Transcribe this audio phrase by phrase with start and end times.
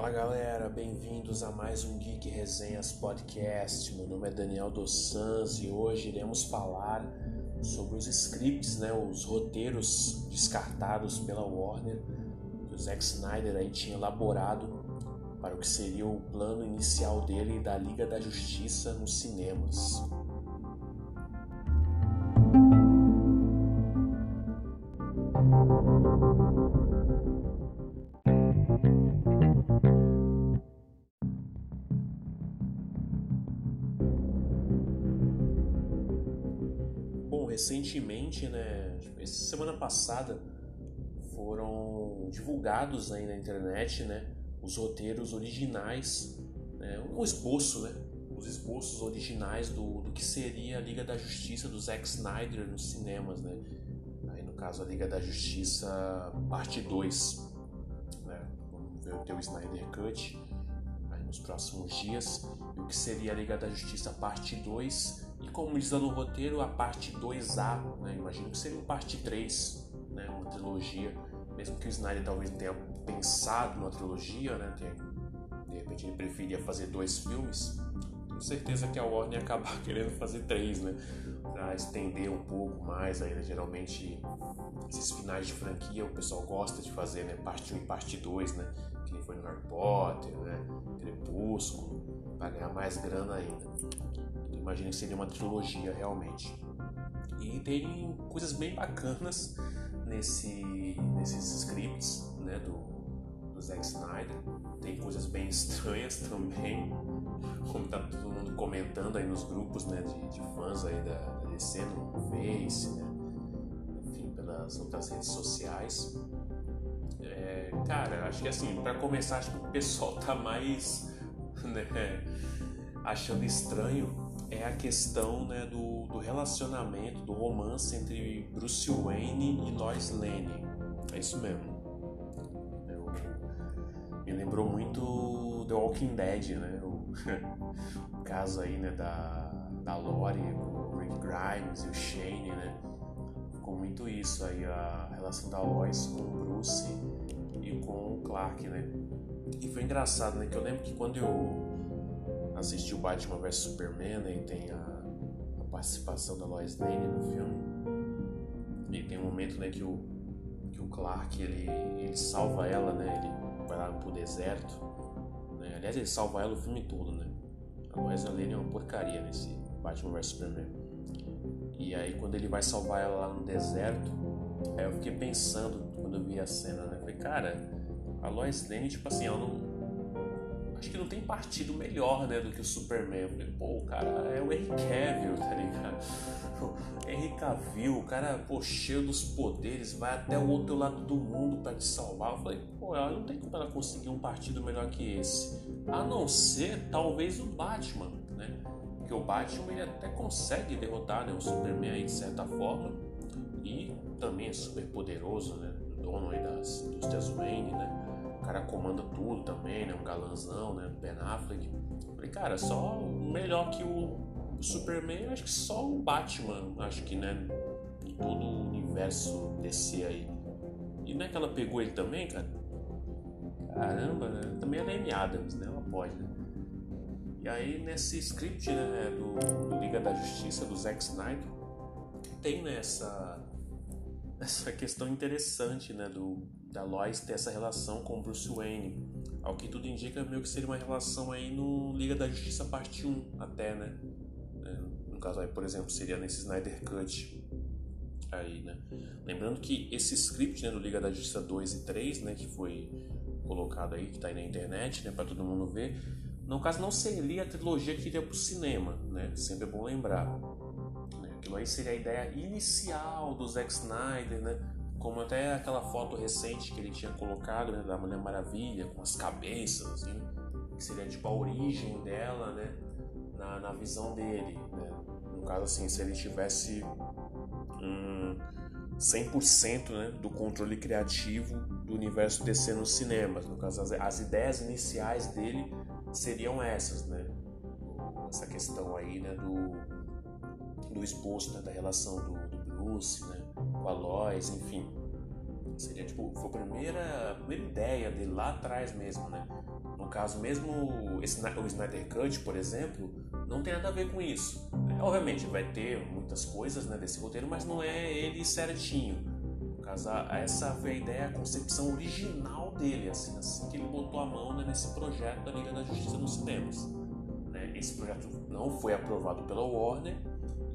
[0.00, 3.94] Fala galera, bem-vindos a mais um Geek Resenhas Podcast.
[3.94, 7.04] Meu nome é Daniel Dos Sans e hoje iremos falar
[7.60, 12.00] sobre os scripts, né, os roteiros descartados pela Warner
[12.70, 14.82] que o Zack Snyder aí tinha elaborado
[15.38, 20.02] para o que seria o plano inicial dele da Liga da Justiça nos cinemas.
[38.40, 40.40] Recentemente, né, tipo, essa semana passada,
[41.34, 44.26] foram divulgados aí na internet, né,
[44.62, 46.38] os roteiros originais,
[46.78, 47.94] né, um esboço, né,
[48.36, 52.92] os esboços originais do, do que seria a Liga da Justiça do Zack Snyder nos
[52.92, 53.56] cinemas, né,
[54.30, 57.48] aí no caso a Liga da Justiça parte 2,
[58.26, 60.38] né, vamos ver o Snyder Cut
[61.26, 62.44] nos próximos dias,
[62.76, 66.60] e o que seria a Liga da Justiça parte 2 e como diz no roteiro,
[66.60, 68.14] a parte 2A, né?
[68.16, 70.28] imagino que seria uma parte 3, né?
[70.28, 71.14] uma trilogia,
[71.56, 72.74] mesmo que o Snyder talvez tenha
[73.06, 74.74] pensado numa trilogia, né?
[75.68, 77.78] De repente ele preferia fazer dois filmes,
[78.40, 80.94] tenho certeza que a Warner ia acabar querendo fazer três, né?
[81.42, 83.42] Para estender um pouco mais aí, né?
[83.42, 84.18] Geralmente
[84.88, 87.36] esses finais de franquia o pessoal gosta de fazer, né?
[87.44, 88.72] Parte 1 e parte 2, né?
[89.04, 90.58] Que nem foi no Harry Potter, né?
[91.00, 93.70] Crepúsculo, para ganhar mais grana ainda
[94.60, 96.54] imagino que seria uma trilogia realmente.
[97.40, 99.56] E tem coisas bem bacanas
[100.06, 102.78] nesse, nesses scripts né, do,
[103.54, 104.36] do Zack Snyder.
[104.82, 106.90] Tem coisas bem estranhas também,
[107.72, 111.50] como tá todo mundo comentando aí nos grupos né, de, de fãs aí da, da
[111.50, 113.04] DC, no Face, né,
[114.04, 116.16] enfim, pelas outras redes sociais.
[117.22, 121.10] É, cara, acho que assim, para começar, acho que o pessoal tá mais
[121.64, 122.22] né,
[123.04, 129.70] achando estranho é a questão né, do, do relacionamento, do romance entre Bruce Wayne e
[129.72, 130.64] Lois Lane.
[131.12, 131.80] É isso mesmo.
[132.88, 133.06] Eu,
[134.24, 136.80] me lembrou muito The Walking Dead, né?
[136.82, 137.12] O,
[138.18, 139.52] o caso aí né, da,
[139.84, 142.76] da Lori com o Rick Grimes e o Shane, né?
[143.52, 146.88] Ficou muito isso aí, a relação da Lois com o Bruce
[147.62, 148.88] e com o Clark, né?
[149.60, 150.46] E foi engraçado, né?
[150.46, 151.69] Que eu lembro que quando eu
[152.60, 155.02] assistiu Batman vs Superman e tem a,
[155.60, 157.70] a, participação da Lois Lane no filme.
[158.90, 159.98] E tem um momento né, que, o,
[160.70, 161.68] que o Clark ele,
[161.98, 163.20] ele salva ela, né?
[163.22, 164.74] Ele vai lá pro deserto.
[165.58, 165.74] Né?
[165.76, 167.26] Aliás, ele salva ela o filme todo, né?
[167.92, 169.48] A Lois Lane é uma porcaria nesse
[169.82, 170.66] Batman vs Superman.
[171.78, 174.10] E aí quando ele vai salvar ela lá no deserto,
[174.76, 176.98] aí eu fiquei pensando quando eu vi a cena, né?
[176.98, 177.56] Falei, cara,
[178.22, 179.69] a Lois Lane, tipo assim, ela não
[180.80, 183.20] acho que não tem partido melhor, né, do que o Superman.
[183.20, 186.00] Eu falei, pô, o cara é o Henry Cavill, tá ligado?
[187.06, 191.62] Henry Cavill, o cara, pô, cheio dos poderes, vai até o outro lado do mundo
[191.62, 192.32] para te salvar.
[192.32, 195.60] Eu falei, pô, ela não tem como ela conseguir um partido melhor que esse.
[195.86, 198.58] A não ser, talvez, o Batman, né?
[198.98, 202.90] Porque o Batman, ele até consegue derrotar né, o Superman aí, de certa forma.
[203.62, 205.74] E também é super poderoso, né?
[206.00, 207.89] Dono aí das indústrias Wayne, né?
[208.52, 209.94] Cara comanda tudo também, né?
[209.94, 210.90] Um galanzão, né?
[211.00, 211.70] Ben Affleck.
[212.16, 214.28] Falei, cara, só melhor que o,
[214.60, 217.46] Superman, acho que só o Batman, acho que, né?
[218.04, 220.28] Em todo o universo DC aí.
[221.06, 222.46] E não é que ela pegou ele também, cara?
[223.72, 224.58] Caramba, né?
[224.58, 225.66] Também é a Amy Adams, né?
[225.66, 226.28] Ela pode, né?
[227.42, 231.48] E aí nesse script né, do, do Liga da Justiça, do Zack Snyder,
[232.42, 233.42] tem né, essa,
[234.38, 239.08] essa questão interessante né, do, da Lois ter essa relação com Bruce Wayne.
[239.42, 243.06] Ao que tudo indica, meio que seria uma relação aí no Liga da Justiça parte
[243.06, 243.98] 1 até, né?
[244.64, 247.42] É, no caso aí, por exemplo, seria nesse Snyder Cut
[248.30, 248.78] aí, né?
[249.24, 252.90] Lembrando que esse script, né, do Liga da Justiça 2 e 3, né, que foi
[253.46, 255.96] colocado aí, que tá aí na internet, né, para todo mundo ver,
[256.46, 259.32] no caso não seria a trilogia que iria pro cinema, né?
[259.36, 260.26] Sempre é bom lembrar.
[261.20, 261.30] Né?
[261.36, 264.58] Aquilo aí seria a ideia inicial do Zack Snyder, né?
[265.00, 269.16] Como até aquela foto recente que ele tinha colocado né, da Mulher Maravilha com as
[269.16, 270.20] cabeças, assim,
[270.76, 272.76] que seria tipo a origem dela, né,
[273.36, 274.90] na, na visão dele, né?
[275.34, 276.84] No caso assim, se ele tivesse
[277.82, 278.36] um
[278.98, 284.60] 100% né, do controle criativo do universo DC nos cinemas, no caso as, as ideias
[284.60, 285.74] iniciais dele
[286.12, 287.26] seriam essas, né?
[288.28, 293.39] Essa questão aí, né, do, do exposto, né, da relação do, do Bruce, né,
[293.72, 294.88] com a Lois, enfim.
[295.76, 299.46] Seria tipo, foi a primeira, a primeira ideia dele lá atrás mesmo, né?
[300.10, 303.10] caso, mesmo esse, o Snyder Cut, por exemplo,
[303.46, 304.68] não tem nada a ver com isso.
[304.90, 309.16] É, obviamente, vai ter muitas coisas né, desse roteiro, mas não é ele certinho.
[309.78, 314.20] No caso, essa foi a ideia, a concepção original dele, assim, assim que ele botou
[314.20, 316.86] a mão né, nesse projeto da Liga da Justiça nos cinemas.
[317.48, 317.72] Né?
[317.74, 320.16] Esse projeto não foi aprovado pela Warner,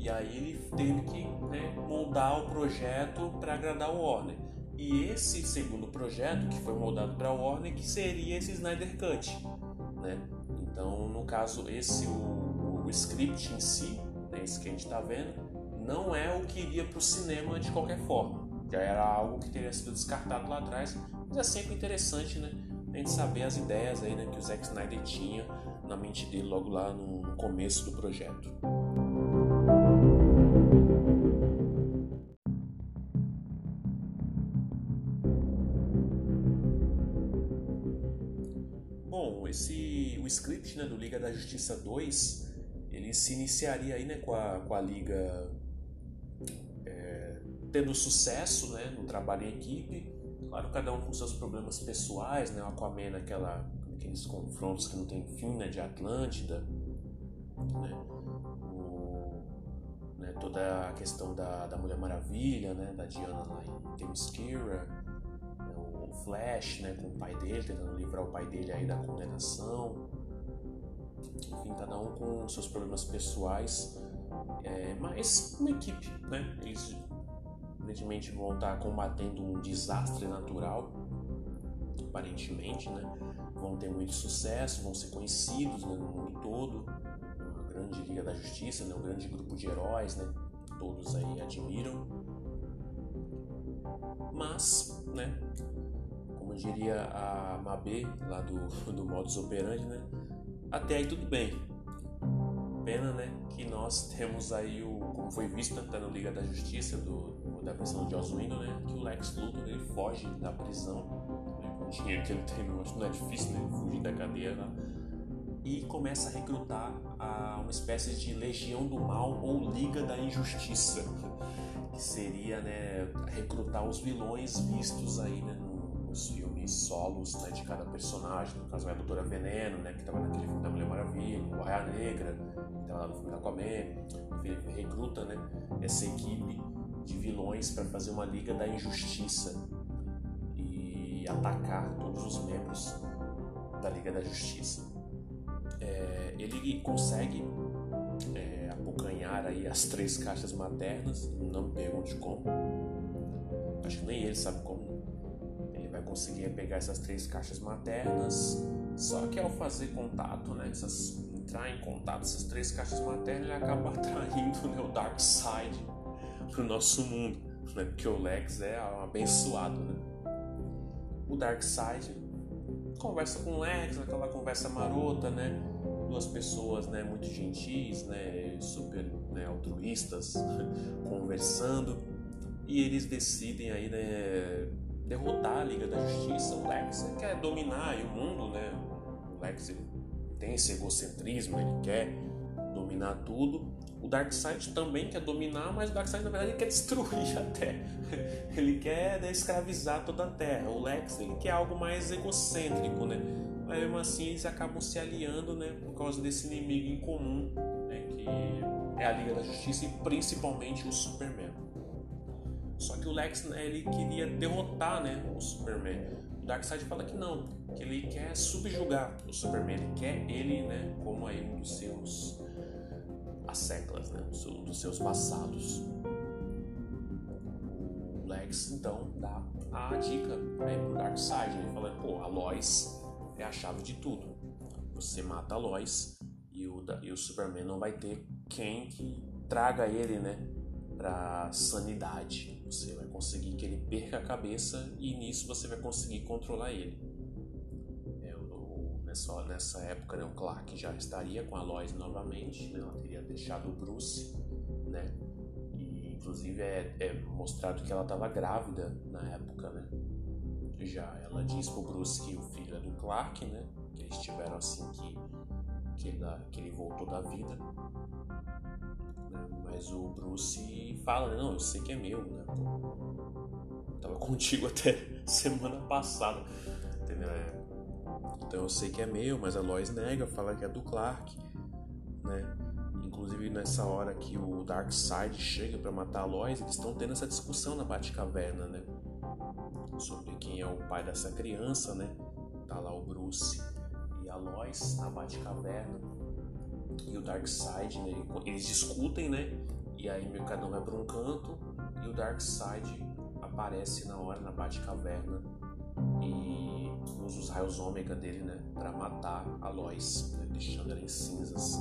[0.05, 4.37] e aí ele teve que né, moldar o projeto para agradar o Warner.
[4.77, 9.35] E esse segundo projeto, que foi moldado para a Warner, que seria esse Snyder Cut.
[10.03, 10.21] Né?
[10.61, 13.99] Então, no caso, esse o, o script em si,
[14.31, 15.33] né, esse que a gente está vendo,
[15.83, 18.47] não é o que iria para o cinema de qualquer forma.
[18.71, 20.95] Já era algo que teria sido descartado lá atrás,
[21.27, 22.51] mas é sempre interessante, né?
[22.93, 25.47] A gente saber as ideias aí, né, que o Zack Snyder tinha
[25.83, 28.51] na mente dele logo lá no começo do projeto.
[41.55, 42.53] Justiça 2
[42.91, 45.49] ele se iniciaria aí né, com, a, com a Liga
[46.85, 47.37] é,
[47.71, 50.13] tendo sucesso né, no trabalho em equipe
[50.49, 53.65] claro cada um com seus problemas pessoais né, o Aquaman aquela,
[53.95, 56.59] aqueles confrontos que não tem fim né, de Atlântida
[57.57, 57.91] né,
[58.63, 59.43] o,
[60.17, 64.85] né, toda a questão da, da Mulher Maravilha né, da Diana lá em Themyscira
[66.23, 70.09] Flash, né, com o pai dele, tentando livrar o pai dele aí da condenação.
[71.37, 74.01] Enfim, cada um com seus problemas pessoais,
[74.63, 76.57] é, mas uma equipe, né?
[76.61, 76.95] Eles
[77.79, 80.91] evidentemente vão estar combatendo um desastre natural,
[82.09, 83.03] aparentemente, né?
[83.53, 86.85] Vão ter muito sucesso, vão ser conhecidos né, no mundo todo,
[87.39, 88.95] uma grande Liga da Justiça, né?
[88.95, 90.33] um grande grupo de heróis, né?
[90.79, 92.07] Todos aí admiram.
[94.33, 95.39] Mas, né?
[96.55, 98.55] diria a Mabê, lá do,
[98.91, 100.01] do modus operandi, né?
[100.71, 101.53] Até aí tudo bem.
[102.83, 106.97] Pena, né, que nós temos aí o, como foi visto até no Liga da Justiça,
[106.97, 111.57] do, da prisão de Joss Whedon, né, que o Lex Luthor ele foge da prisão,
[111.63, 114.71] né, com o dinheiro que ele tem, não é difícil né, fugir da cadeia lá,
[115.63, 121.03] e começa a recrutar a uma espécie de Legião do Mal ou Liga da Injustiça,
[121.91, 125.57] que seria, né, recrutar os vilões vistos aí, né,
[126.15, 128.57] os filmes solos né, de cada personagem.
[128.57, 131.61] No caso, é a Doutora Veneno, né, que estava naquele filme da Mulher Maravilha, o
[131.61, 132.37] Raia Negra,
[132.73, 134.73] que estava no filme da Aquaman.
[134.73, 135.35] Recruta né,
[135.81, 136.61] essa equipe
[137.03, 139.61] de vilões para fazer uma liga da injustiça
[140.55, 142.95] e atacar todos os membros
[143.81, 144.83] da Liga da Justiça.
[145.81, 147.43] É, ele consegue
[148.33, 152.43] é, abocanhar aí as três caixas maternas, não me pergunte como.
[153.83, 154.84] Acho que nem ele sabe como
[156.05, 158.63] conseguia pegar essas três caixas maternas,
[158.95, 163.53] só que ao fazer contato, né, essas, entrar em contato essas três caixas maternas, ele
[163.53, 165.85] acaba atraindo né, o Dark Side
[166.51, 167.39] para o nosso mundo,
[167.75, 169.77] né, porque o Lex é um abençoado.
[169.77, 169.95] Né?
[171.27, 172.15] O Dark Side
[172.99, 175.61] conversa com o Lex, aquela conversa marota, né?
[176.07, 180.33] Duas pessoas, né, muito gentis, né, super né, altruístas,
[181.09, 181.97] conversando,
[182.67, 184.69] e eles decidem aí, né,
[185.05, 186.55] derrotar a Liga da Justiça.
[186.55, 188.73] O Lex quer dominar o mundo, né?
[189.35, 189.73] O Lex
[190.39, 192.09] tem esse egocentrismo, ele quer
[192.73, 193.73] dominar tudo.
[194.01, 197.95] O Darkseid também quer dominar, mas o Darkseid na verdade quer destruir a Terra.
[198.55, 200.69] Ele quer escravizar toda a Terra.
[200.69, 203.19] O Lex ele quer algo mais egocêntrico, né?
[203.67, 205.75] Mas mesmo assim eles acabam se aliando, né?
[205.83, 207.51] Por causa desse inimigo em comum,
[207.87, 208.05] né?
[208.09, 211.64] Que é a Liga da Justiça e principalmente o Superman.
[212.77, 215.99] Só que o Lex né, ele queria derrotar né, o Superman.
[216.41, 220.95] O Darkseid fala que não, que ele quer subjugar o Superman, ele quer ele né,
[221.03, 222.39] como aí um dos seus
[223.47, 225.81] asseclas, né, um dos seus vassalos.
[228.13, 229.41] O Lex então dá
[229.71, 233.01] a dica né, pro Darkseid, ele fala, pô, a Lois
[233.37, 234.35] é a chave de tudo.
[234.93, 236.19] Você mata a Lois
[236.51, 240.37] e o, e o Superman não vai ter quem que traga ele, né,
[241.05, 242.59] para sanidade.
[242.65, 246.97] Você vai conseguir que ele perca a cabeça e nisso você vai conseguir controlar ele.
[248.23, 252.79] É, o, nessa, nessa época, né, o Clark já estaria com a Lois novamente, né,
[252.79, 254.35] ela teria deixado o Bruce,
[254.87, 255.15] né?
[255.77, 259.87] E inclusive é, é mostrado que ela estava grávida na época, né?
[260.79, 263.63] Já ela diz pro Bruce que o filho é do Clark, né?
[263.93, 265.15] Que eles tiveram assim que
[265.97, 266.19] que ele,
[266.51, 267.57] que ele voltou da vida.
[269.35, 269.47] Né?
[269.65, 271.37] Mas o Bruce fala, né?
[271.37, 272.43] Não, eu sei que é meu, né?
[272.45, 276.41] Pô, tava contigo até semana passada,
[277.01, 277.29] entendeu?
[277.29, 277.63] É,
[278.47, 281.37] Então eu sei que é meu, mas a Lois nega, fala que é do Clark,
[282.23, 282.57] né?
[283.03, 287.27] Inclusive nessa hora que o Darkseid chega para matar a Lois, eles estão tendo essa
[287.27, 288.83] discussão na Batcaverna, né?
[289.97, 292.09] Sobre quem é o pai dessa criança, né?
[292.67, 293.61] Tá lá o Bruce
[294.23, 295.99] e a Lois na Batcaverna
[297.07, 298.13] e o Darkseid, né?
[298.45, 299.57] Eles discutem, né?
[299.97, 301.57] E aí cada um vai para um canto
[302.03, 303.03] e o Darkseid
[303.41, 305.41] aparece na hora na Batcaverna
[306.21, 306.91] e
[307.23, 311.77] usa os raios ômega dele, né, para matar a Lois, né, deixando ela em cinzas.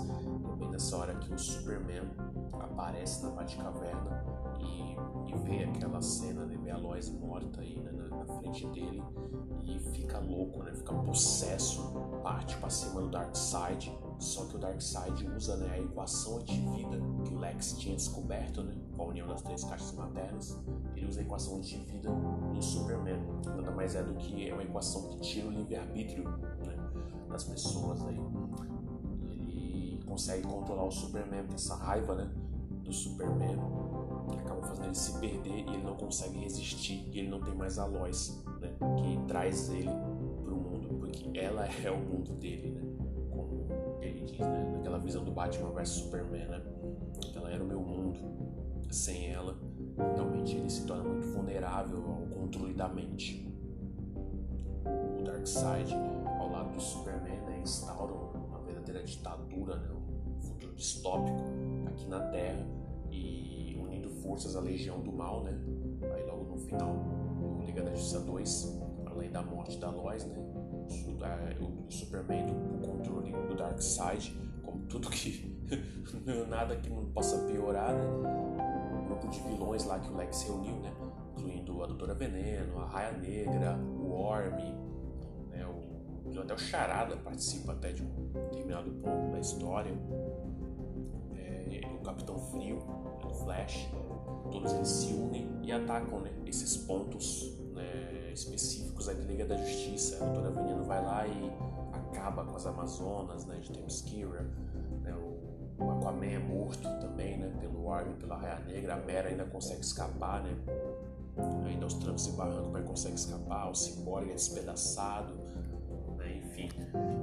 [0.52, 2.11] É bem nessa hora que o Superman
[2.52, 4.25] aparece na Batcaverna
[4.61, 8.66] e, e vê aquela cena, né, vê a Lois morta aí né, na, na, frente
[8.68, 9.02] dele
[9.64, 11.92] e fica louco, né, fica possesso,
[12.23, 13.92] parte para cima do Darkseid.
[14.18, 18.75] Só que o Darkseid usa né, a equação antivida que o Lex tinha descoberto, né,
[18.97, 20.56] com a união das três caixas maternas
[21.04, 23.21] ele usa a equação de vida no Superman.
[23.47, 26.76] Nada mais é do que uma equação que tira o livre-arbítrio né,
[27.28, 28.02] das pessoas.
[28.06, 28.18] Aí.
[29.28, 32.30] Ele consegue controlar o Superman, tem essa raiva né,
[32.83, 33.59] do Superman,
[34.30, 37.09] que acaba fazendo ele se perder e ele não consegue resistir.
[37.12, 39.90] E ele não tem mais a Lois, né, que traz ele
[40.42, 43.03] para o mundo, porque ela é o mundo dele, né,
[44.12, 46.46] né, naquela visão do Batman vs Superman.
[46.46, 46.62] Né,
[47.34, 48.20] ela era o meu mundo.
[48.90, 49.56] Sem ela,
[50.14, 53.52] realmente ele se torna muito vulnerável ao controle da mente.
[55.18, 55.94] O Darkseid,
[56.38, 61.40] ao lado do Superman, né, instaura uma verdadeira ditadura, né, um futuro distópico
[61.87, 62.64] aqui na Terra
[63.11, 65.58] e unindo forças à Legião do Mal, né?
[66.14, 66.94] Aí logo no final
[67.40, 70.37] do Liga da Justiça 2, além da morte da Lois, né?
[71.60, 75.64] O, Superman do, controle do Darkseid, como tudo que
[76.48, 78.04] nada que não possa piorar, né?
[79.04, 80.92] grupo de vilões lá que o Lex reuniu, né?
[81.32, 84.58] Incluindo a Doutora Veneno, a Raia Negra, o Orm,
[85.50, 85.66] né?
[85.66, 89.92] O, até o Charada participa até de um determinado ponto da história.
[91.36, 92.78] É, o Capitão Frio,
[93.24, 93.88] o Flash,
[94.50, 96.30] todos eles se unem e atacam né?
[96.46, 98.23] esses pontos né?
[98.34, 100.16] Específicos da Liga da Justiça.
[100.16, 101.52] A Doutora Veneno vai lá e
[102.10, 103.58] acaba com as Amazonas né?
[103.60, 104.46] de Themyscira
[105.78, 107.52] o Aquaman é morto também, né?
[107.60, 108.94] Pelo Armin, pela Raia Negra.
[108.94, 110.56] A Mera ainda consegue escapar, né?
[111.66, 113.70] Ainda os trancos e barrancos, mas consegue escapar.
[113.70, 115.34] O Cyborg é despedaçado,
[116.16, 116.36] né?
[116.36, 116.68] Enfim.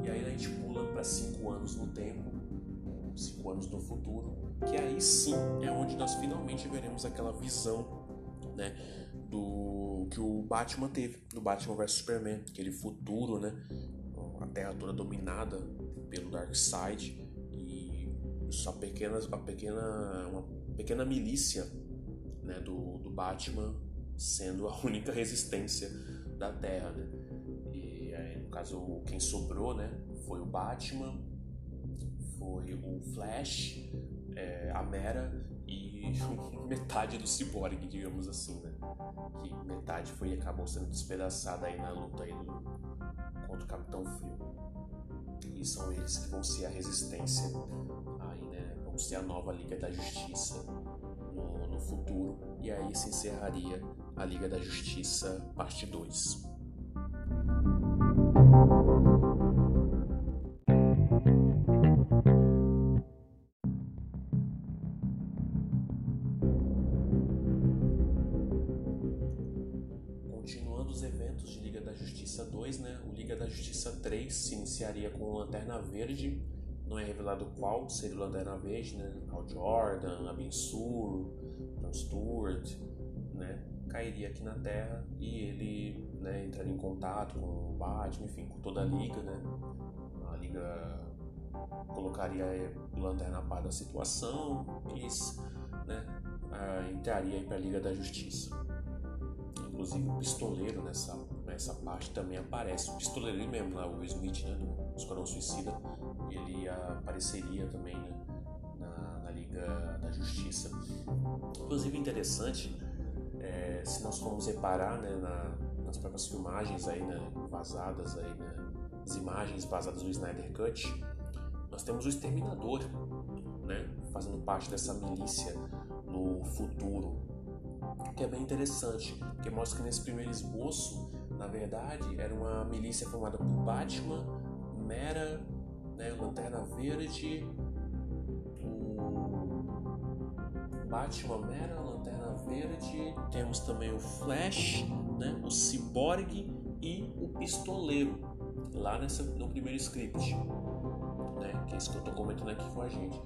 [0.03, 2.29] E aí a gente pula para cinco anos no tempo,
[3.15, 4.35] cinco anos no futuro,
[4.67, 7.85] que aí sim é onde nós finalmente veremos aquela visão,
[8.55, 8.75] né?
[9.31, 13.55] Do que o Batman teve, do Batman vs Superman, aquele futuro, né?
[14.39, 15.57] A Terra toda dominada
[16.09, 17.21] pelo Darkseid
[18.51, 20.43] só pequenas, a pequena, uma
[20.75, 21.65] pequena milícia
[22.43, 23.73] né, do, do Batman
[24.17, 25.89] sendo a única resistência
[26.37, 26.91] da Terra.
[26.91, 27.09] Né?
[27.73, 29.89] E aí, no caso, quem sobrou né,
[30.27, 31.17] foi o Batman,
[32.37, 33.89] foi o Flash,
[34.35, 35.31] é, a Mera
[35.67, 36.11] e
[36.67, 38.71] metade do Cyborg, digamos assim, né?
[39.43, 42.61] Que metade foi acabou sendo despedaçada aí na luta aí do,
[43.47, 44.39] contra o Capitão Frio.
[45.55, 47.51] E são eles que vão ser a resistência
[49.01, 50.63] vamos ter a nova Liga da Justiça
[51.33, 53.81] no, no futuro, e aí se encerraria
[54.15, 56.50] a Liga da Justiça parte 2.
[75.51, 76.41] Lanterna Verde
[76.87, 79.13] não é revelado qual seria o Lanterna Verde, né?
[79.29, 81.29] Al Jordan, a Ben Sur,
[81.81, 82.73] Dan Stewart,
[83.33, 83.61] né?
[83.89, 88.61] Cairia aqui na Terra e ele né, entraria em contato com o Batman, enfim, com
[88.61, 89.43] toda a Liga, né?
[90.31, 91.01] A Liga
[91.89, 94.65] colocaria o Lanterna a par da situação
[94.95, 95.01] e
[95.85, 96.05] né,
[96.93, 98.55] entraria para a Liga da Justiça.
[99.67, 102.89] Inclusive o pistoleiro nessa, nessa parte também aparece.
[102.89, 104.57] O pistoleiro mesmo lá, o Smith, né,
[105.01, 105.73] Esquadrão Suicida,
[106.29, 108.13] ele apareceria também né,
[108.79, 110.71] na, na, Liga da Justiça.
[111.59, 112.75] Inclusive interessante,
[113.39, 118.55] é, se nós formos reparar né, na, nas próprias filmagens aí, né, vazadas aí, né,
[119.03, 121.03] as imagens vazadas do Snyder Cut,
[121.69, 122.81] nós temos o Exterminador,
[123.65, 125.55] né, fazendo parte dessa milícia
[126.05, 127.21] no futuro,
[128.15, 133.07] que é bem interessante, que mostra que nesse primeiro esboço, na verdade, era uma milícia
[133.09, 134.23] formada por Batman,
[134.91, 135.41] Mera,
[135.95, 137.47] né, Lanterna Verde,
[138.61, 139.65] o
[140.89, 144.85] Batman Mera, Lanterna Verde, temos também o Flash,
[145.17, 146.45] né, o Cyborg
[146.81, 148.19] e o Pistoleiro.
[148.73, 150.35] lá nessa, no primeiro script,
[151.39, 151.63] né?
[151.67, 153.21] Que é isso que eu tô comentando aqui com a gente.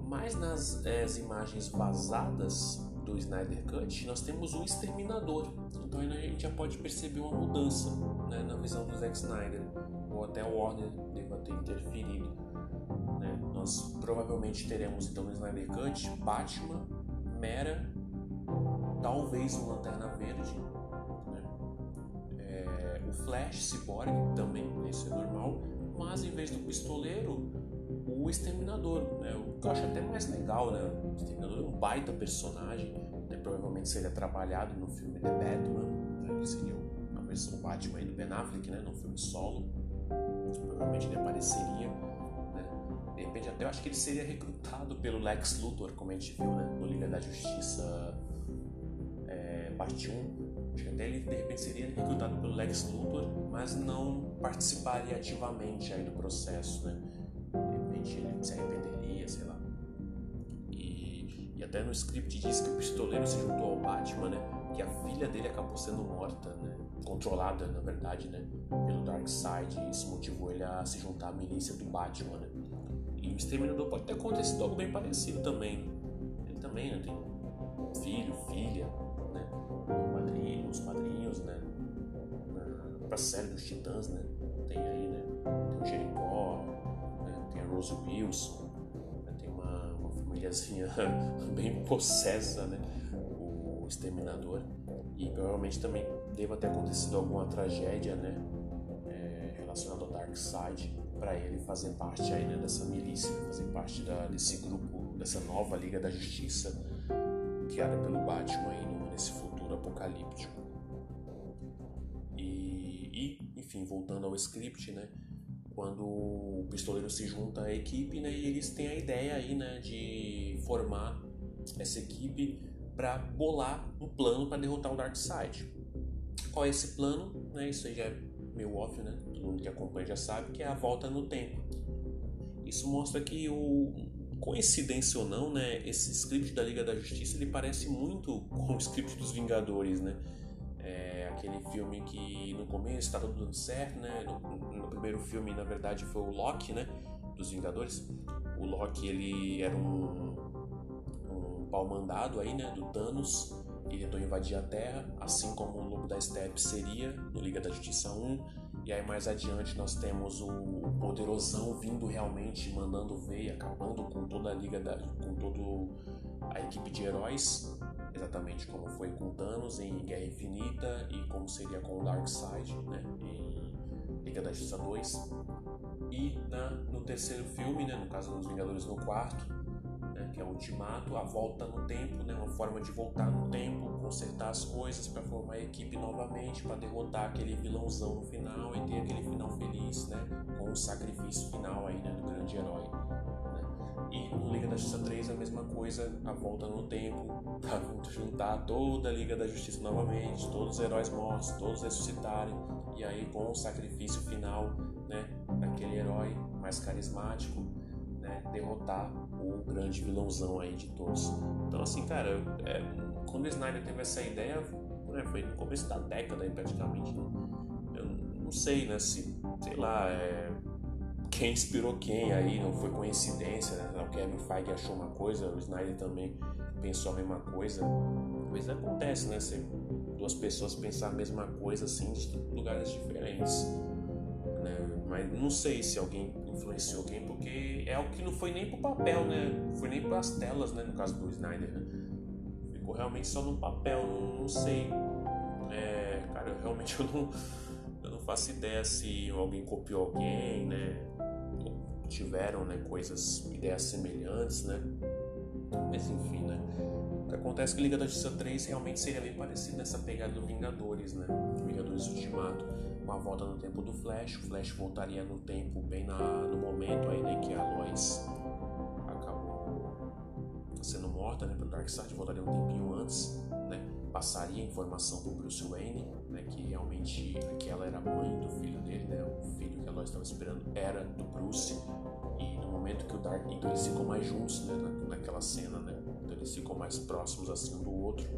[0.00, 5.52] Mas nas é, imagens vazadas do Snyder Cut, nós temos o Exterminador.
[5.86, 7.90] Então aí a gente já pode perceber uma mudança
[8.28, 9.61] né, na visão do Zack Snyder,
[10.24, 12.30] até o Warner deva ter interferido.
[13.20, 13.38] Né?
[13.54, 16.86] Nós provavelmente teremos então no Snyder Cut Batman,
[17.38, 17.90] Mera,
[19.02, 20.54] talvez o Lanterna Verde,
[21.26, 21.42] né?
[22.38, 25.62] é, o Flash, Cyborg também, isso é normal,
[25.98, 27.50] mas em vez do pistoleiro,
[28.06, 29.34] o Exterminador, né?
[29.34, 30.80] o que eu acho até mais legal, né?
[31.04, 32.92] O Exterminador é um baita personagem,
[33.28, 33.36] né?
[33.36, 35.82] provavelmente seria trabalhado no filme The Batman,
[36.22, 36.40] né?
[36.40, 36.74] que seria
[37.16, 38.80] a versão Batman do Ben Affleck, né?
[38.80, 39.64] no filme solo,
[40.66, 41.88] provavelmente ele apareceria.
[41.88, 42.64] Né?
[43.16, 46.32] De repente até eu acho que ele seria recrutado pelo Lex Luthor, como a gente
[46.32, 46.76] viu né?
[46.80, 48.18] no Liga da Justiça
[49.28, 50.72] é, parte 1.
[50.74, 55.92] Acho que até ele de repente seria recrutado pelo Lex Luthor, mas não participaria ativamente
[55.92, 57.00] aí do processo, né?
[58.04, 59.56] ele se arrependeria, sei lá.
[60.70, 64.38] E, e até no script diz que o pistoleiro se juntou ao Batman, né?
[64.74, 66.76] Que a filha dele acabou sendo morta, né?
[67.04, 68.44] Controlada, na verdade, né?
[68.68, 69.76] Pelo Darkseid.
[69.90, 72.48] Isso motivou ele a se juntar à milícia do Batman, né?
[73.22, 75.90] E o Exterminador pode ter acontecido algo bem parecido também.
[76.48, 77.02] Ele também né?
[77.02, 78.86] tem filho, filha,
[79.32, 79.46] né?
[80.12, 81.60] Padrinho, os padrinhos, né?
[83.08, 84.22] Pra série dos Titãs, né?
[84.68, 85.22] Tem aí, né?
[85.44, 86.72] Tem o Jericó,
[87.72, 88.70] Rose Wilson,
[89.24, 89.34] né?
[89.38, 90.88] tem uma, uma famíliazinha
[91.54, 92.78] bem possessa, né?
[93.12, 94.62] O Exterminador.
[95.16, 98.40] E provavelmente também deva ter acontecido alguma tragédia, né?
[99.06, 104.02] É, relacionada ao Dark Side para ele fazer parte aí, né, dessa milícia, fazer parte
[104.02, 106.84] da, desse grupo, dessa nova Liga da Justiça
[107.68, 110.60] criada pelo Batman aí nesse futuro apocalíptico.
[112.36, 115.08] E, e, enfim, voltando ao script, né?
[115.74, 119.80] quando o pistoleiro se junta à equipe, né, e eles têm a ideia aí, né,
[119.80, 121.22] de formar
[121.78, 122.60] essa equipe
[122.94, 125.71] para bolar um plano para derrotar o Darkseid.
[126.52, 127.32] Qual é esse plano?
[127.52, 128.16] Né, isso já é
[128.54, 129.18] meio óbvio, né?
[129.24, 131.60] Todo mundo que acompanha já sabe que é a volta no tempo.
[132.64, 133.92] Isso mostra que o
[134.40, 138.78] coincidência ou não, né, esse script da Liga da Justiça ele parece muito com o
[138.78, 140.16] script dos Vingadores, né?
[141.42, 144.24] aquele filme que no começo estava tudo dando certo, né?
[144.24, 146.86] No, no, primeiro filme, na verdade, foi o Loki, né?
[147.36, 148.08] Dos Vingadores.
[148.58, 150.36] O Loki, ele era um,
[151.30, 152.72] um pau mandado aí, né?
[152.74, 153.52] Do Thanos.
[153.92, 157.68] Ele tentou invadir a Terra, assim como o Lobo da Steppe seria no Liga da
[157.68, 158.62] Justiça 1.
[158.86, 160.48] E aí mais adiante nós temos o,
[160.98, 165.90] poderosão vindo realmente, mandando ver, acabando com toda a Liga da, com todo
[166.50, 167.78] a equipe de heróis
[168.14, 173.02] exatamente como foi com Thanos em Guerra Infinita e como seria com o Darkseid né,
[173.22, 175.30] em Liga da Justiça 2.
[176.10, 179.46] E na, no terceiro filme, né, no caso dos Vingadores no quarto,
[180.12, 183.48] né, que é o Ultimato, a volta no tempo, né, uma forma de voltar no
[183.50, 188.74] tempo, consertar as coisas para formar a equipe novamente, para derrotar aquele vilãozão no final
[188.76, 190.18] e ter aquele final feliz, né,
[190.58, 192.84] com o sacrifício final aí, né, do grande herói.
[194.10, 198.58] E no Liga da Justiça 3 a mesma coisa, a volta no tempo, para juntar
[198.66, 202.54] toda a Liga da Justiça novamente, todos os heróis mortos, todos ressuscitarem,
[202.96, 204.74] e aí com o sacrifício final
[205.08, 205.24] né,
[205.58, 207.64] daquele herói mais carismático,
[208.32, 211.32] né, derrotar o grande vilãozão aí de todos.
[211.68, 212.30] Então assim, cara,
[212.64, 212.82] é,
[213.30, 214.60] quando o Snyder teve essa ideia,
[215.08, 217.24] né, foi no começo da década praticamente, né?
[217.94, 218.04] eu
[218.42, 220.50] não sei, né, se, sei lá, é,
[221.30, 224.02] quem inspirou quem aí, não foi coincidência, né?
[224.02, 226.36] O Kevin Feige achou uma coisa, o Snyder também
[226.82, 227.82] pensou a mesma coisa.
[228.54, 229.40] Às acontece, né?
[229.40, 229.56] Se
[230.18, 233.66] duas pessoas pensar a mesma coisa assim de lugares diferentes.
[234.62, 235.04] Né?
[235.08, 238.78] Mas não sei se alguém influenciou quem, porque é algo que não foi nem pro
[238.78, 239.72] papel, né?
[239.76, 240.84] Foi nem para as telas, né?
[240.84, 241.82] No caso do Snyder, né?
[242.72, 244.90] Ficou realmente só no papel, não, não sei.
[245.70, 247.30] É, cara, eu, realmente eu não,
[248.02, 251.12] eu não faço ideia se alguém copiou alguém, né?
[252.12, 254.80] tiveram né, coisas, ideias semelhantes, né?
[255.90, 256.58] Mas enfim, né?
[257.32, 261.14] Acontece é que Liga da Justiça 3 realmente seria bem parecido nessa pegada do Vingadores,
[261.14, 261.26] né?
[261.66, 262.64] Vingadores Ultimato,
[263.04, 264.36] com a volta no tempo do Flash.
[264.36, 268.24] O Flash voltaria no tempo bem na, no momento aí, né, que a Lois
[269.08, 269.52] acabou
[270.82, 271.54] sendo morta, né?
[271.54, 273.80] Pelo Darkseid, voltaria um tempinho antes, né?
[274.12, 276.42] Passaria a informação pro Bruce Wayne, né?
[276.42, 279.22] Que realmente aquela era a mãe do filho dele, né?
[279.22, 281.74] O filho que a Lois estava esperando era do Bruce
[282.38, 283.46] e no momento que o Dark.
[283.50, 286.02] Então eles ficam mais juntos né, na, naquela cena, né?
[286.20, 288.28] Então eles ficam mais próximos assim um do outro.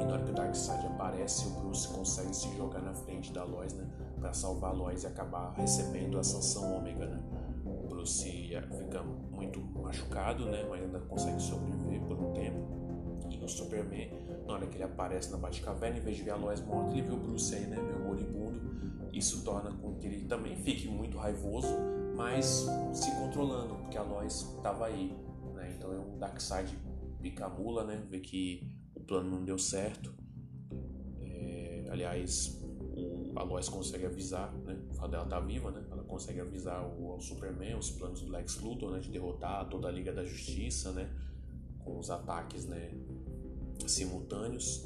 [0.00, 3.44] E na hora que o Darkseid aparece, o Bruce consegue se jogar na frente da
[3.44, 3.86] Lois, né?
[4.20, 7.22] para salvar Lois e acabar recebendo a sanção ômega, né?
[7.64, 8.24] O Bruce
[8.78, 10.66] fica muito machucado, né?
[10.68, 12.80] Mas ainda consegue sobreviver por um tempo.
[13.30, 14.10] E o Superman,
[14.46, 17.02] na hora que ele aparece na Batcaverna, em vez de ver a Lois morta, ele
[17.02, 17.76] vê o Bruce aí, né?
[17.76, 18.60] Meu moribundo.
[19.12, 21.74] Isso torna com que ele também fique muito raivoso,
[22.16, 25.16] mas se controlando, porque a Lois estava aí,
[25.54, 25.74] né?
[25.76, 26.76] Então é um Darkseid
[27.20, 28.02] pica mula, né?
[28.08, 28.79] Vê que
[29.10, 30.14] plano não deu certo.
[31.20, 32.62] É, aliás,
[32.94, 34.80] o, a Lois consegue avisar, né?
[34.88, 35.84] O fato dela tá viva, né?
[35.90, 39.00] Ela consegue avisar o, o Superman, os planos do Lex Luthor, né?
[39.00, 41.10] De derrotar toda a Liga da Justiça, né?
[41.80, 42.94] Com os ataques, né?
[43.84, 44.84] Simultâneos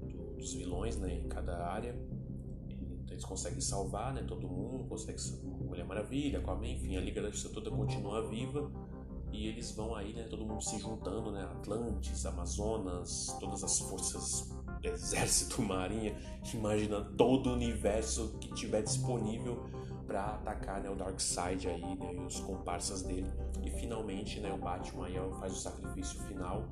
[0.00, 1.14] do, dos vilões, né?
[1.14, 1.94] Em cada área.
[2.70, 4.24] Então eles conseguem salvar, né?
[4.26, 8.72] Todo mundo consegue Mulher Maravilha, Aquaman, enfim, a Liga da Justiça toda continua viva
[9.36, 14.50] e eles vão aí, né, todo mundo se juntando, né, Atlantes, Amazonas, todas as forças,
[14.82, 16.16] exército, marinha,
[16.54, 19.62] imagina todo o universo que tiver disponível
[20.06, 23.30] para atacar, né, o Darkseid aí, né, e os comparsas dele.
[23.62, 26.66] E finalmente, né, o Batman aí faz o sacrifício final,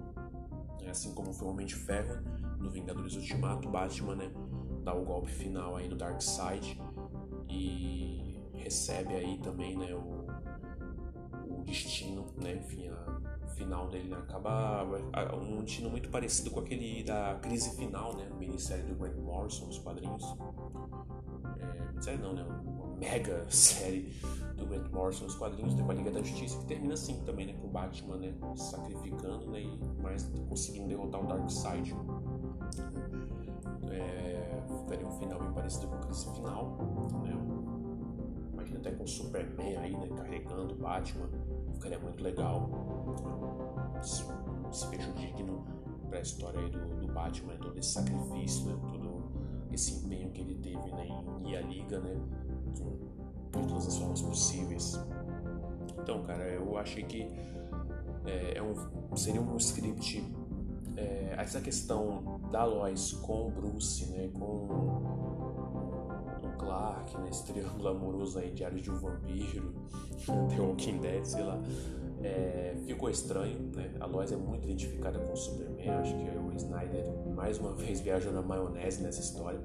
[0.80, 2.22] né, assim como foi o Homem de Ferro
[2.58, 4.30] no Vingadores Ultimato, Batman, né,
[4.82, 6.80] dá o golpe final aí no Darkseid
[7.48, 10.13] e recebe aí também, né, o
[11.64, 12.54] destino, né?
[12.54, 14.16] Enfim, a, o final dele né?
[14.16, 14.84] acaba
[15.34, 18.28] um destino muito parecido com aquele da crise final, né?
[18.38, 20.24] Minissérie do Grant Morrison, os quadrinhos.
[21.58, 22.42] É, minissérie não, né?
[22.42, 24.12] Uma mega série
[24.56, 25.82] do Grant Morrison, os quadrinhos, né?
[25.82, 27.54] com a Liga da Justiça, que termina assim também, né?
[27.60, 28.34] Com o Batman, né?
[28.56, 29.60] Sacrificando, né?
[29.60, 31.94] E mais conseguindo derrotar o Darkseid.
[33.90, 36.78] É, ficaria um final bem parecido com a crise final,
[37.22, 37.54] né?
[38.76, 40.08] Até com o Superman aí, né?
[40.14, 40.74] Carregando
[41.84, 42.70] o Batman ficaria muito legal.
[44.64, 45.64] Um desfecho digno
[46.08, 48.78] para a história do, do Batman, todo esse sacrifício, né?
[48.90, 49.24] todo
[49.72, 51.08] esse empenho que ele teve né?
[51.44, 52.14] ir à liga, né?
[52.72, 54.98] De, de todas as formas possíveis.
[55.98, 57.28] Então, cara, eu achei que
[58.26, 60.24] é, é um, seria um script.
[60.96, 64.30] É, essa questão da Lois com o Bruce, né?
[64.32, 64.93] Com
[66.64, 67.28] Clark, né?
[67.30, 69.74] Esse triângulo amoroso aí, Diário de um Vampiro,
[70.48, 71.60] The Walking Dead, sei lá.
[72.22, 73.92] É, ficou estranho, né?
[74.00, 78.00] A Lois é muito identificada com o Superman, acho que o Snyder mais uma vez
[78.00, 79.60] viajou na maionese nessa história.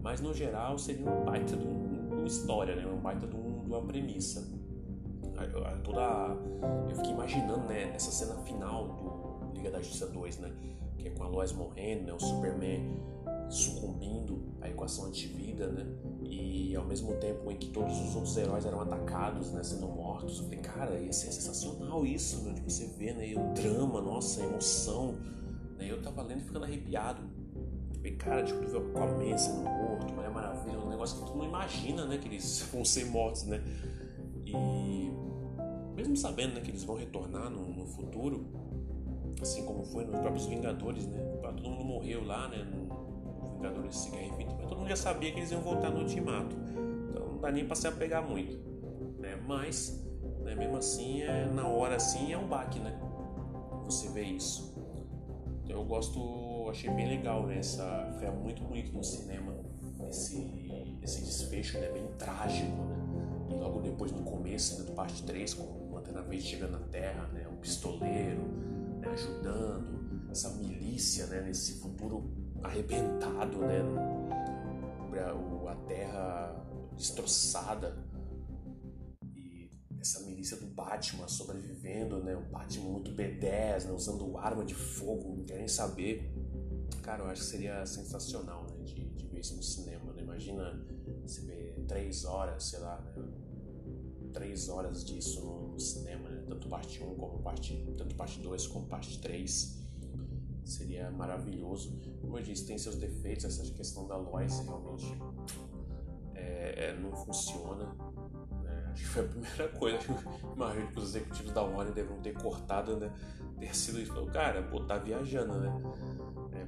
[0.00, 2.86] Mas no geral seria um baita de, uma história, né?
[2.86, 4.04] Um baita de, um, de
[5.82, 6.36] Toda,
[6.88, 10.52] eu fiquei imaginando né, essa cena final do Liga da Justiça 2, né?
[10.96, 12.12] Que é com a Lois morrendo, né?
[12.12, 13.02] O Superman
[13.50, 15.86] sucumbindo à equação antivida, né?
[16.22, 19.62] E ao mesmo tempo em que todos os outros heróis eram atacados, né?
[19.62, 20.38] Sendo mortos.
[20.38, 22.52] Eu falei, cara, ia ser sensacional isso, né?
[22.52, 23.34] De você ver, né?
[23.36, 25.12] o drama, nossa, a emoção.
[25.78, 25.90] Né?
[25.90, 27.22] Eu tava lendo e ficando arrepiado.
[27.96, 31.44] Falei, cara, tipo, ver o Aquaman sendo morto, Mulher Maravilha, um negócio que tu não
[31.44, 32.18] imagina, né?
[32.18, 33.62] Que eles vão ser mortos, né?
[35.94, 38.46] Mesmo sabendo né, que eles vão retornar no, no futuro,
[39.40, 41.18] assim como foi nos próprios Vingadores, né?
[41.42, 42.66] Todo mundo morreu lá, né?
[43.56, 46.56] Vingadores se Guerra Infinita, mas todo mundo já sabia que eles iam voltar no Ultimato.
[47.08, 48.56] Então não dá nem pra se apegar muito.
[49.18, 49.36] Né?
[49.46, 50.04] Mas,
[50.40, 52.98] né, mesmo assim, é, na hora assim é um baque, né?
[53.84, 54.74] Você vê isso.
[55.64, 57.58] Então eu gosto, achei bem legal né?
[57.58, 59.54] Essa, foi muito bonito no cinema
[60.08, 61.90] esse, esse desfecho, né?
[61.90, 62.93] Bem trágico, né?
[63.50, 66.86] E logo depois no começo né, do parte 3, com o Lanterna Verde chegando na
[66.88, 67.46] Terra, né?
[67.48, 68.42] O pistoleiro
[69.00, 71.42] né, ajudando, essa milícia, né?
[71.42, 72.30] Nesse futuro
[72.62, 73.82] arrebentado, né?
[75.66, 76.54] A terra
[76.96, 77.96] destroçada
[79.34, 82.36] e essa milícia do Batman sobrevivendo, né?
[82.36, 83.92] O Batman muito B10, né?
[83.92, 86.32] usando arma de fogo, não quer nem saber.
[87.02, 88.84] Cara, eu acho que seria sensacional, né?
[88.84, 90.22] De, de ver isso no cinema, né?
[90.22, 90.80] Imagina
[91.28, 93.12] você ver três horas, sei lá, né?
[94.32, 96.44] Três horas disso no, cinema, né?
[96.48, 97.94] Tanto parte 1 como parte...
[97.96, 99.84] Tanto parte 2 como parte 3
[100.64, 102.00] seria maravilhoso.
[102.20, 105.14] Como eu disse, tem seus defeitos, essa questão da Lois realmente
[106.34, 107.84] é, é, não funciona.
[108.62, 108.90] Né?
[108.92, 110.12] Acho que foi a primeira coisa que
[110.54, 113.12] imagino que os executivos da Warner devem ter cortado, né?
[113.58, 114.12] Ter sido isso.
[114.26, 115.72] Cara, pô, tá viajando, né?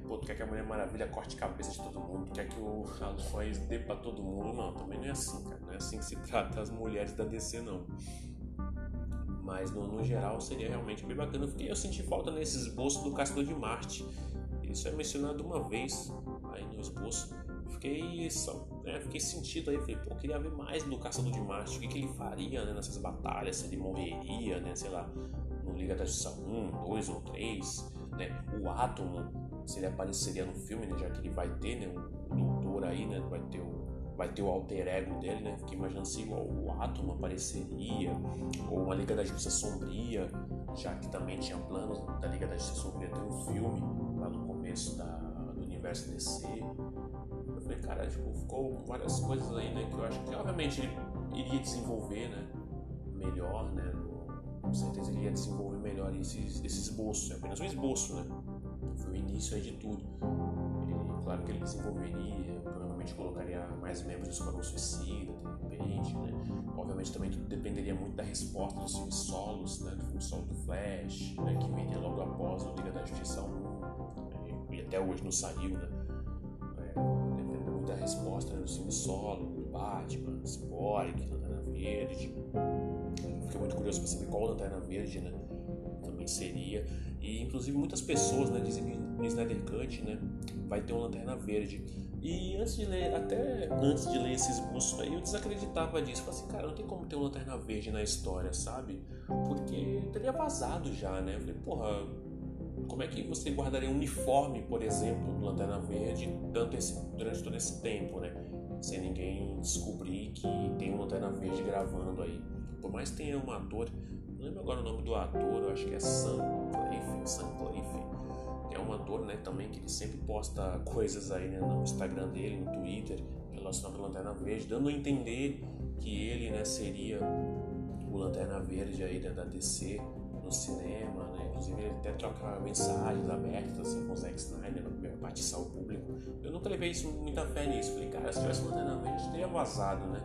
[0.07, 2.57] Pô, tu quer que a Mulher Maravilha corte cabeça de todo mundo, tu quer que
[2.59, 4.53] o, a Lois dê pra todo mundo.
[4.53, 5.59] Não, também não é assim, cara.
[5.65, 7.85] Não é assim que se trata as mulheres da DC, não.
[9.43, 11.45] Mas no, no, geral seria realmente bem bacana.
[11.45, 14.05] Eu, eu senti falta nesse esboço do Caçador de Marte.
[14.63, 16.13] Isso é mencionado uma vez
[16.53, 17.35] aí no esboço.
[17.69, 21.77] Fiquei só, né, fiquei sentido aí, falei, pô, queria ver mais do Caçador de Marte,
[21.77, 25.07] o que, que ele faria né, nessas batalhas, se ele morreria, né, sei lá,
[25.63, 30.53] no Liga da Justiça 1, 2 ou 3, né, o Átomo, se ele apareceria no
[30.53, 33.59] filme, né, já que ele vai ter, né, o, o doutor aí, né, vai ter
[33.59, 35.55] o, vai ter o alter ego dele, né?
[35.59, 38.11] Fiquei imaginando se igual o Atom apareceria,
[38.69, 40.27] ou uma Liga da Justiça Sombria,
[40.75, 44.47] já que também tinha planos da Liga da Justiça Sombria ter um filme lá no
[44.47, 46.47] começo da, do universo DC.
[46.47, 49.87] Eu falei, cara, tipo, ficou várias coisas aí, né?
[49.87, 50.97] Que eu acho que obviamente ele
[51.35, 52.47] iria desenvolver, né?
[53.13, 53.93] Melhor, né?
[54.63, 58.25] Com certeza ele ia desenvolver melhor esse, esse esboço, é apenas um esboço, né?
[58.95, 60.03] Foi o início de tudo.
[61.23, 65.33] Claro que ele desenvolveria, provavelmente colocaria mais membros do Esquadrão Suicida,
[65.69, 66.31] de repente, né?
[66.77, 69.91] Obviamente também tudo dependeria muito da resposta dos filmes solos, né?
[69.91, 71.57] Do filme solo do Flash, né?
[71.59, 73.87] Que viria logo após o Liga da Justiça 1, né?
[74.71, 75.89] e até hoje não saiu, né?
[76.95, 78.61] É, muito da resposta né?
[78.61, 82.33] do filme solo, do Batman, Cyborg, Lanterna Verde.
[83.43, 85.46] Fiquei muito curioso para saber qual Lanterna Verde, né?
[86.03, 86.85] Também seria.
[87.19, 90.19] E inclusive muitas pessoas, né, dizem que no Snyder Cut, né,
[90.67, 91.83] vai ter uma Lanterna Verde.
[92.21, 96.23] E antes de ler, até antes de ler esses bustos aí, eu desacreditava disso.
[96.23, 99.01] Falei assim, cara, não tem como ter uma lanterna verde na história, sabe?
[99.47, 101.35] Porque teria vazado já, né?
[101.35, 102.07] Eu falei, porra,
[102.87, 107.43] como é que você guardaria um uniforme, por exemplo, do Lanterna Verde tanto esse, durante
[107.43, 108.33] todo esse tempo, né?
[108.81, 112.41] Sem ninguém descobrir que tem um Lanterna Verde gravando aí.
[112.81, 113.89] Por mais que tenha um ator,
[114.47, 116.37] lembro agora o nome do ator, eu acho que é Sam
[116.71, 118.07] Claflin, Sam Claflin
[118.71, 122.57] é um ator, né, também que ele sempre posta coisas aí né, no Instagram dele,
[122.57, 123.19] no Twitter,
[123.51, 125.63] relacionado ao Lanterna Verde, dando a entender
[125.99, 127.19] que ele, né, seria
[128.09, 129.99] o Lanterna Verde aí da, da DC
[130.43, 131.45] no cinema, né?
[131.49, 134.81] Inclusive ele até troca mensagens abertas assim com o Zack Snyder
[135.19, 136.13] para atiçar o público.
[136.41, 137.91] Eu nunca levei isso muita fé nisso.
[137.93, 140.23] Falei, cara, se tivesse Lanterna Verde teria vazado, né?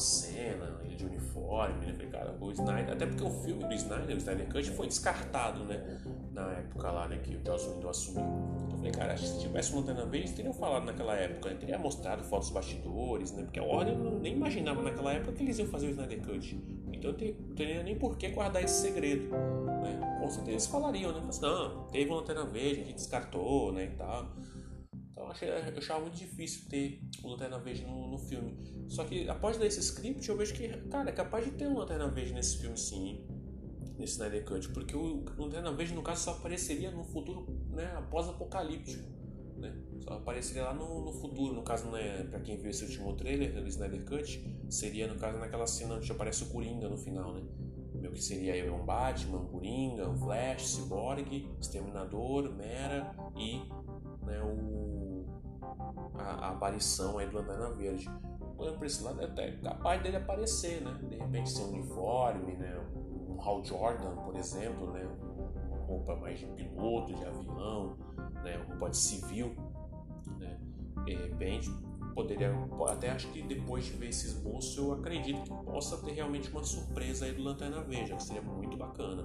[0.00, 2.06] Cena, ele de uniforme, né?
[2.10, 5.98] Cara, o Snyder, até porque o filme do Snyder, o Snyder Cut, foi descartado, né?
[6.32, 8.22] Na época lá, né, que o Joss Whedon assumiu.
[8.22, 11.56] Então eu falei, cara, se tivesse uma Lanterna Verde, teriam falado naquela época, né?
[11.56, 13.42] teria mostrado fotos dos bastidores, né?
[13.44, 16.58] Porque a Warner nem imaginava naquela época que eles iam fazer o Snyder Cut.
[16.92, 19.30] Então não teria nem por que guardar esse segredo.
[19.30, 20.18] Né?
[20.20, 21.22] Com certeza eles falariam, né?
[21.24, 23.84] Mas, não, teve uma lanterna verde, a gente descartou, né?
[23.84, 24.26] E tal.
[25.40, 28.56] Eu, eu achava muito difícil ter o Lanterna Verde no, no, filme.
[28.88, 31.78] Só que após ler esse script, eu vejo que, cara, é capaz de ter um
[31.78, 33.26] Lanterna Verde nesse filme sim.
[33.98, 34.68] Nesse Snyder Cut.
[34.70, 39.02] Porque o Lanterna Verde, no caso, só apareceria no futuro né, após-apocalíptico.
[39.56, 39.74] Né?
[40.00, 43.52] Só apareceria lá no, no futuro, no caso, né, para quem viu esse último trailer
[43.52, 47.42] do Snyder Cut, seria no caso naquela cena onde aparece o Coringa no final, né?
[48.00, 53.58] Meu que seria aí um Batman, um Coringa, um Flash, Cyborg, Exterminador, Mera e
[54.24, 54.89] né, o,
[56.14, 58.10] a, a aparição aí do Lanterna Verde.
[58.58, 60.92] Olhando para esse lado, é até capaz dele aparecer, né?
[61.08, 62.78] De repente ser um uniforme, né?
[63.28, 65.08] Um Hal Jordan, por exemplo, né?
[65.66, 67.96] Uma roupa mais de piloto, de avião,
[68.42, 69.54] né, roupa de civil,
[70.38, 70.58] né,
[71.04, 71.70] de repente
[72.14, 72.52] poderia,
[72.88, 76.62] até acho que depois de ver esse esboço eu acredito que possa ter realmente uma
[76.62, 79.22] surpresa aí do Lanterna Verde, que seria muito bacana,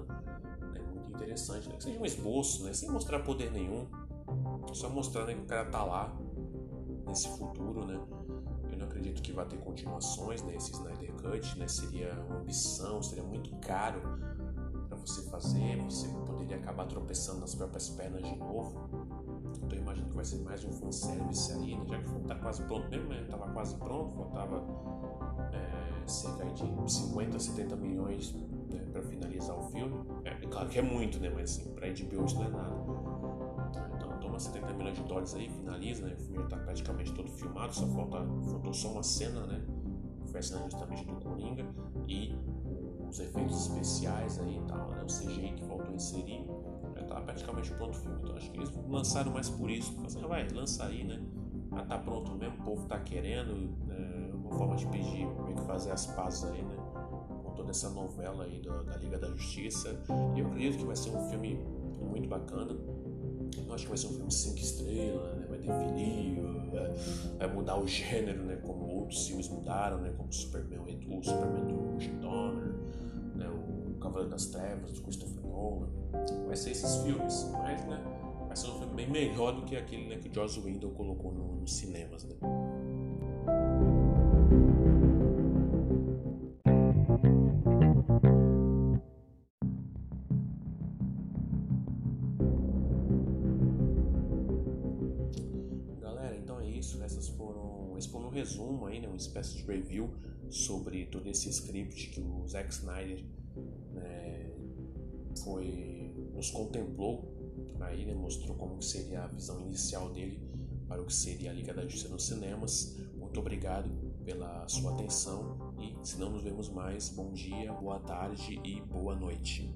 [0.73, 3.87] né, muito interessante, né, que seja um esboço, né, sem mostrar poder nenhum,
[4.73, 6.15] só mostrando né, que o cara tá lá
[7.05, 7.99] nesse futuro, né,
[8.71, 13.01] eu não acredito que vai ter continuações nesse né, Snyder Cut, né, seria uma ambição,
[13.01, 14.01] seria muito caro
[14.87, 18.89] para você fazer, você poderia acabar tropeçando nas próprias pernas de novo.
[19.63, 21.85] Então eu imagino que vai ser mais um fanservice aí, né?
[21.87, 23.25] já que tá quase pronto mesmo, né?
[23.29, 24.63] Tava quase pronto, faltava
[25.53, 30.05] é, cerca de 50, 70 milhões né, para finalizar o filme.
[30.23, 31.29] É, é, claro que é muito, né?
[31.33, 33.04] Mas assim, pra HBO isso não é nada.
[34.35, 36.13] Então toma 70 milhões de dólares aí, finaliza, né?
[36.13, 38.17] O filme já tá praticamente todo filmado, só falta,
[38.49, 39.61] faltou só uma cena, né?
[40.27, 41.65] Foi a cena justamente do Coringa
[42.07, 42.35] e
[43.07, 45.03] os efeitos especiais aí e tal, né?
[45.03, 46.45] O CGI que faltou inserir,
[46.95, 48.17] já tá praticamente pronto o filme.
[48.21, 49.95] Então acho que eles lançaram mais por isso.
[50.05, 51.21] Assim, ah, vai, lança aí, né?
[51.73, 53.73] Já tá pronto mesmo, o povo tá querendo.
[53.89, 56.75] É uma forma de pedir, meio que fazer as pazes aí, né?
[57.43, 60.03] Com toda essa novela aí da, da Liga da Justiça.
[60.35, 61.55] E eu acredito que vai ser um filme
[62.01, 62.75] muito bacana.
[63.57, 65.45] Eu acho que vai ser um filme 5 estrelas, né?
[65.49, 66.41] vai definir,
[67.37, 68.57] vai mudar o gênero, né?
[68.57, 70.13] Como outros filmes mudaram, né?
[70.17, 72.73] Como Superman, o Superman do Jim Donner,
[73.35, 73.47] né?
[73.49, 75.89] o Cavaleiro das Trevas, do Christopher Nolan.
[76.47, 78.01] Vai ser esses filmes, mas né?
[78.47, 81.31] vai ser um filme bem melhor do que aquele né, que o Joss Whedon colocou
[81.31, 82.35] nos no cinemas, né?
[99.75, 100.09] Uma espécie de review
[100.49, 103.23] sobre todo esse script que o Zack Snyder
[103.93, 104.51] né,
[105.43, 107.33] foi nos contemplou
[107.79, 110.39] aí, né, mostrou como seria a visão inicial dele
[110.87, 112.97] para o que seria a Liga da Justiça nos cinemas.
[113.15, 113.89] Muito obrigado
[114.23, 119.15] pela sua atenção e se não nos vemos mais, bom dia, boa tarde e boa
[119.15, 119.73] noite.